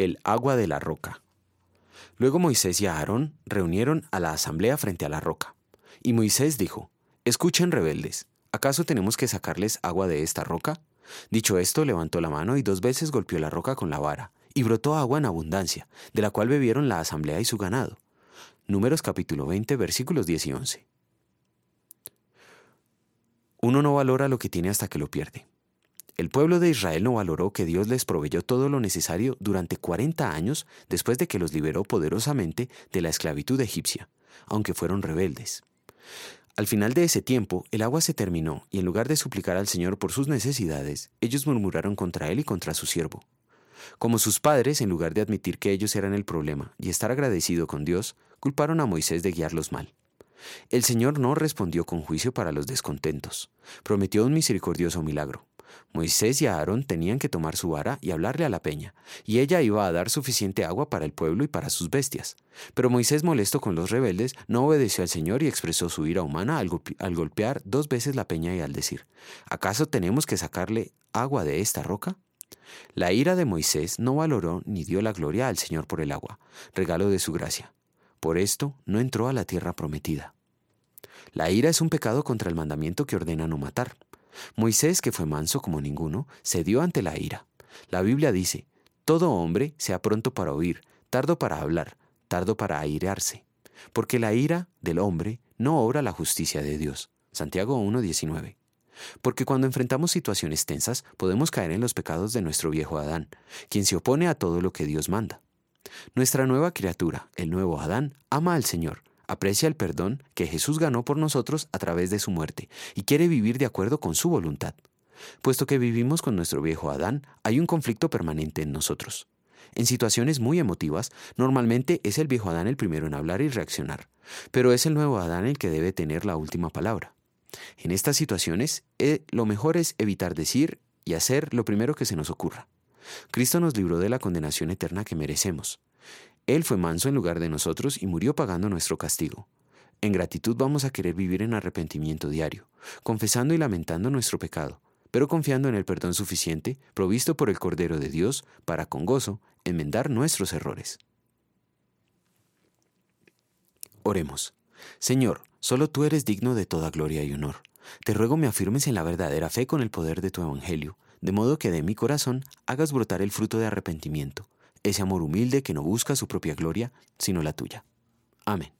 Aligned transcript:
El 0.00 0.18
agua 0.24 0.56
de 0.56 0.66
la 0.66 0.78
roca. 0.78 1.20
Luego 2.16 2.38
Moisés 2.38 2.80
y 2.80 2.86
Aarón 2.86 3.34
reunieron 3.44 4.06
a 4.10 4.18
la 4.18 4.32
asamblea 4.32 4.78
frente 4.78 5.04
a 5.04 5.10
la 5.10 5.20
roca. 5.20 5.54
Y 6.02 6.14
Moisés 6.14 6.56
dijo, 6.56 6.90
Escuchen 7.26 7.70
rebeldes, 7.70 8.24
¿acaso 8.50 8.84
tenemos 8.84 9.18
que 9.18 9.28
sacarles 9.28 9.78
agua 9.82 10.08
de 10.08 10.22
esta 10.22 10.42
roca? 10.42 10.80
Dicho 11.28 11.58
esto, 11.58 11.84
levantó 11.84 12.22
la 12.22 12.30
mano 12.30 12.56
y 12.56 12.62
dos 12.62 12.80
veces 12.80 13.10
golpeó 13.10 13.38
la 13.40 13.50
roca 13.50 13.76
con 13.76 13.90
la 13.90 13.98
vara, 13.98 14.32
y 14.54 14.62
brotó 14.62 14.96
agua 14.96 15.18
en 15.18 15.26
abundancia, 15.26 15.86
de 16.14 16.22
la 16.22 16.30
cual 16.30 16.48
bebieron 16.48 16.88
la 16.88 17.00
asamblea 17.00 17.38
y 17.38 17.44
su 17.44 17.58
ganado. 17.58 17.98
Números 18.66 19.02
capítulo 19.02 19.44
20, 19.44 19.76
versículos 19.76 20.24
10 20.24 20.46
y 20.46 20.52
11. 20.54 20.86
Uno 23.60 23.82
no 23.82 23.92
valora 23.92 24.28
lo 24.28 24.38
que 24.38 24.48
tiene 24.48 24.70
hasta 24.70 24.88
que 24.88 24.98
lo 24.98 25.10
pierde. 25.10 25.49
El 26.20 26.28
pueblo 26.28 26.60
de 26.60 26.68
Israel 26.68 27.02
no 27.02 27.14
valoró 27.14 27.50
que 27.50 27.64
Dios 27.64 27.88
les 27.88 28.04
proveyó 28.04 28.42
todo 28.42 28.68
lo 28.68 28.78
necesario 28.78 29.38
durante 29.40 29.78
40 29.78 30.30
años 30.34 30.66
después 30.90 31.16
de 31.16 31.26
que 31.26 31.38
los 31.38 31.54
liberó 31.54 31.82
poderosamente 31.82 32.68
de 32.92 33.00
la 33.00 33.08
esclavitud 33.08 33.58
egipcia, 33.58 34.10
aunque 34.44 34.74
fueron 34.74 35.00
rebeldes. 35.00 35.62
Al 36.58 36.66
final 36.66 36.92
de 36.92 37.04
ese 37.04 37.22
tiempo, 37.22 37.64
el 37.70 37.80
agua 37.80 38.02
se 38.02 38.12
terminó, 38.12 38.66
y 38.70 38.80
en 38.80 38.84
lugar 38.84 39.08
de 39.08 39.16
suplicar 39.16 39.56
al 39.56 39.66
Señor 39.66 39.98
por 39.98 40.12
sus 40.12 40.28
necesidades, 40.28 41.10
ellos 41.22 41.46
murmuraron 41.46 41.96
contra 41.96 42.28
Él 42.28 42.40
y 42.40 42.44
contra 42.44 42.74
su 42.74 42.84
siervo. 42.84 43.24
Como 43.98 44.18
sus 44.18 44.40
padres, 44.40 44.82
en 44.82 44.90
lugar 44.90 45.14
de 45.14 45.22
admitir 45.22 45.56
que 45.56 45.72
ellos 45.72 45.96
eran 45.96 46.12
el 46.12 46.26
problema 46.26 46.74
y 46.76 46.90
estar 46.90 47.10
agradecido 47.10 47.66
con 47.66 47.86
Dios, 47.86 48.14
culparon 48.40 48.80
a 48.80 48.84
Moisés 48.84 49.22
de 49.22 49.32
guiarlos 49.32 49.72
mal. 49.72 49.94
El 50.68 50.84
Señor 50.84 51.18
no 51.18 51.34
respondió 51.34 51.86
con 51.86 52.02
juicio 52.02 52.32
para 52.32 52.52
los 52.52 52.66
descontentos. 52.66 53.50
Prometió 53.82 54.24
un 54.26 54.34
misericordioso 54.34 55.02
milagro. 55.02 55.46
Moisés 55.92 56.40
y 56.40 56.46
Aarón 56.46 56.84
tenían 56.84 57.18
que 57.18 57.28
tomar 57.28 57.56
su 57.56 57.70
vara 57.70 57.98
y 58.00 58.12
hablarle 58.12 58.44
a 58.44 58.48
la 58.48 58.62
peña, 58.62 58.94
y 59.24 59.40
ella 59.40 59.60
iba 59.60 59.86
a 59.86 59.92
dar 59.92 60.10
suficiente 60.10 60.64
agua 60.64 60.88
para 60.88 61.04
el 61.04 61.12
pueblo 61.12 61.44
y 61.44 61.48
para 61.48 61.70
sus 61.70 61.90
bestias. 61.90 62.36
Pero 62.74 62.90
Moisés, 62.90 63.24
molesto 63.24 63.60
con 63.60 63.74
los 63.74 63.90
rebeldes, 63.90 64.34
no 64.46 64.66
obedeció 64.66 65.02
al 65.02 65.08
Señor 65.08 65.42
y 65.42 65.48
expresó 65.48 65.88
su 65.88 66.06
ira 66.06 66.22
humana 66.22 66.58
al, 66.58 66.68
golpear 67.14 67.60
dos 67.64 67.88
veces 67.88 68.16
la 68.16 68.28
peña 68.28 68.54
y 68.54 68.60
al 68.60 68.72
decir, 68.72 69.06
¿acaso 69.48 69.86
tenemos 69.86 70.26
que 70.26 70.36
sacarle 70.36 70.92
agua 71.12 71.44
de 71.44 71.60
esta 71.60 71.82
roca? 71.82 72.16
La 72.94 73.12
ira 73.12 73.36
de 73.36 73.44
Moisés 73.44 73.98
no 73.98 74.16
valoró 74.16 74.62
ni 74.64 74.84
dio 74.84 75.02
la 75.02 75.12
gloria 75.12 75.48
al 75.48 75.58
Señor 75.58 75.86
por 75.86 76.00
el 76.00 76.12
agua, 76.12 76.38
regalo 76.74 77.10
de 77.10 77.18
su 77.18 77.32
gracia. 77.32 77.72
Por 78.20 78.38
esto 78.38 78.74
no 78.84 79.00
entró 79.00 79.28
a 79.28 79.32
la 79.32 79.44
tierra 79.44 79.74
prometida. 79.74 80.34
La 81.32 81.50
ira 81.50 81.70
es 81.70 81.80
un 81.80 81.90
pecado 81.90 82.24
contra 82.24 82.48
el 82.48 82.54
mandamiento 82.54 83.06
que 83.06 83.16
ordena 83.16 83.46
no 83.46 83.56
matar. 83.56 83.96
Moisés, 84.56 85.00
que 85.00 85.12
fue 85.12 85.26
manso 85.26 85.60
como 85.60 85.80
ninguno, 85.80 86.26
cedió 86.42 86.82
ante 86.82 87.02
la 87.02 87.18
ira. 87.18 87.46
La 87.88 88.02
Biblia 88.02 88.32
dice, 88.32 88.66
todo 89.04 89.32
hombre 89.32 89.74
sea 89.78 90.02
pronto 90.02 90.32
para 90.32 90.52
oír, 90.52 90.82
tardo 91.08 91.38
para 91.38 91.60
hablar, 91.60 91.96
tardo 92.28 92.56
para 92.56 92.80
airearse, 92.80 93.44
porque 93.92 94.18
la 94.18 94.32
ira 94.32 94.68
del 94.80 94.98
hombre 94.98 95.40
no 95.58 95.80
obra 95.80 96.02
la 96.02 96.12
justicia 96.12 96.62
de 96.62 96.78
Dios. 96.78 97.10
Santiago 97.32 97.78
1.19. 97.82 98.56
Porque 99.22 99.44
cuando 99.44 99.66
enfrentamos 99.66 100.10
situaciones 100.10 100.66
tensas 100.66 101.04
podemos 101.16 101.50
caer 101.50 101.70
en 101.70 101.80
los 101.80 101.94
pecados 101.94 102.32
de 102.32 102.42
nuestro 102.42 102.70
viejo 102.70 102.98
Adán, 102.98 103.28
quien 103.68 103.84
se 103.84 103.96
opone 103.96 104.28
a 104.28 104.34
todo 104.34 104.60
lo 104.60 104.72
que 104.72 104.84
Dios 104.84 105.08
manda. 105.08 105.40
Nuestra 106.14 106.46
nueva 106.46 106.72
criatura, 106.72 107.28
el 107.36 107.50
nuevo 107.50 107.80
Adán, 107.80 108.14
ama 108.28 108.54
al 108.54 108.64
Señor, 108.64 109.02
aprecia 109.30 109.68
el 109.68 109.76
perdón 109.76 110.22
que 110.34 110.46
Jesús 110.46 110.78
ganó 110.78 111.04
por 111.04 111.16
nosotros 111.16 111.68
a 111.72 111.78
través 111.78 112.10
de 112.10 112.18
su 112.18 112.30
muerte 112.32 112.68
y 112.94 113.02
quiere 113.02 113.28
vivir 113.28 113.58
de 113.58 113.66
acuerdo 113.66 114.00
con 114.00 114.14
su 114.16 114.28
voluntad. 114.28 114.74
Puesto 115.40 115.66
que 115.66 115.78
vivimos 115.78 116.20
con 116.20 116.34
nuestro 116.34 116.62
viejo 116.62 116.90
Adán, 116.90 117.26
hay 117.44 117.60
un 117.60 117.66
conflicto 117.66 118.10
permanente 118.10 118.62
en 118.62 118.72
nosotros. 118.72 119.28
En 119.76 119.86
situaciones 119.86 120.40
muy 120.40 120.58
emotivas, 120.58 121.12
normalmente 121.36 122.00
es 122.02 122.18
el 122.18 122.26
viejo 122.26 122.50
Adán 122.50 122.66
el 122.66 122.76
primero 122.76 123.06
en 123.06 123.14
hablar 123.14 123.40
y 123.40 123.48
reaccionar, 123.48 124.08
pero 124.50 124.72
es 124.72 124.84
el 124.86 124.94
nuevo 124.94 125.18
Adán 125.18 125.46
el 125.46 125.58
que 125.58 125.70
debe 125.70 125.92
tener 125.92 126.26
la 126.26 126.36
última 126.36 126.70
palabra. 126.70 127.14
En 127.78 127.92
estas 127.92 128.16
situaciones, 128.16 128.82
eh, 128.98 129.22
lo 129.30 129.46
mejor 129.46 129.76
es 129.76 129.94
evitar 129.98 130.34
decir 130.34 130.80
y 131.04 131.14
hacer 131.14 131.54
lo 131.54 131.64
primero 131.64 131.94
que 131.94 132.04
se 132.04 132.16
nos 132.16 132.30
ocurra. 132.30 132.66
Cristo 133.30 133.60
nos 133.60 133.76
libró 133.76 133.98
de 133.98 134.08
la 134.08 134.18
condenación 134.18 134.70
eterna 134.70 135.04
que 135.04 135.14
merecemos. 135.14 135.78
Él 136.56 136.64
fue 136.64 136.76
manso 136.76 137.08
en 137.08 137.14
lugar 137.14 137.38
de 137.38 137.48
nosotros 137.48 138.02
y 138.02 138.08
murió 138.08 138.34
pagando 138.34 138.68
nuestro 138.68 138.98
castigo. 138.98 139.46
En 140.00 140.10
gratitud 140.10 140.56
vamos 140.56 140.84
a 140.84 140.90
querer 140.90 141.14
vivir 141.14 141.42
en 141.42 141.54
arrepentimiento 141.54 142.28
diario, 142.28 142.66
confesando 143.04 143.54
y 143.54 143.56
lamentando 143.56 144.10
nuestro 144.10 144.40
pecado, 144.40 144.80
pero 145.12 145.28
confiando 145.28 145.68
en 145.68 145.76
el 145.76 145.84
perdón 145.84 146.12
suficiente 146.12 146.76
provisto 146.92 147.36
por 147.36 147.50
el 147.50 147.60
Cordero 147.60 148.00
de 148.00 148.08
Dios 148.08 148.44
para 148.64 148.86
con 148.86 149.06
gozo 149.06 149.40
enmendar 149.62 150.10
nuestros 150.10 150.52
errores. 150.52 150.98
Oremos. 154.02 154.52
Señor, 154.98 155.42
solo 155.60 155.88
tú 155.88 156.02
eres 156.02 156.24
digno 156.24 156.56
de 156.56 156.66
toda 156.66 156.90
gloria 156.90 157.22
y 157.22 157.32
honor. 157.32 157.62
Te 158.04 158.12
ruego 158.12 158.36
me 158.36 158.48
afirmes 158.48 158.88
en 158.88 158.96
la 158.96 159.04
verdadera 159.04 159.50
fe 159.50 159.68
con 159.68 159.82
el 159.82 159.90
poder 159.90 160.20
de 160.20 160.32
tu 160.32 160.42
Evangelio, 160.42 160.98
de 161.20 161.30
modo 161.30 161.60
que 161.60 161.70
de 161.70 161.84
mi 161.84 161.94
corazón 161.94 162.44
hagas 162.66 162.90
brotar 162.90 163.22
el 163.22 163.30
fruto 163.30 163.60
de 163.60 163.66
arrepentimiento 163.66 164.48
ese 164.82 165.02
amor 165.02 165.22
humilde 165.22 165.62
que 165.62 165.74
no 165.74 165.82
busca 165.82 166.16
su 166.16 166.26
propia 166.26 166.54
gloria, 166.54 166.92
sino 167.18 167.42
la 167.42 167.52
tuya. 167.52 167.84
Amén. 168.44 168.72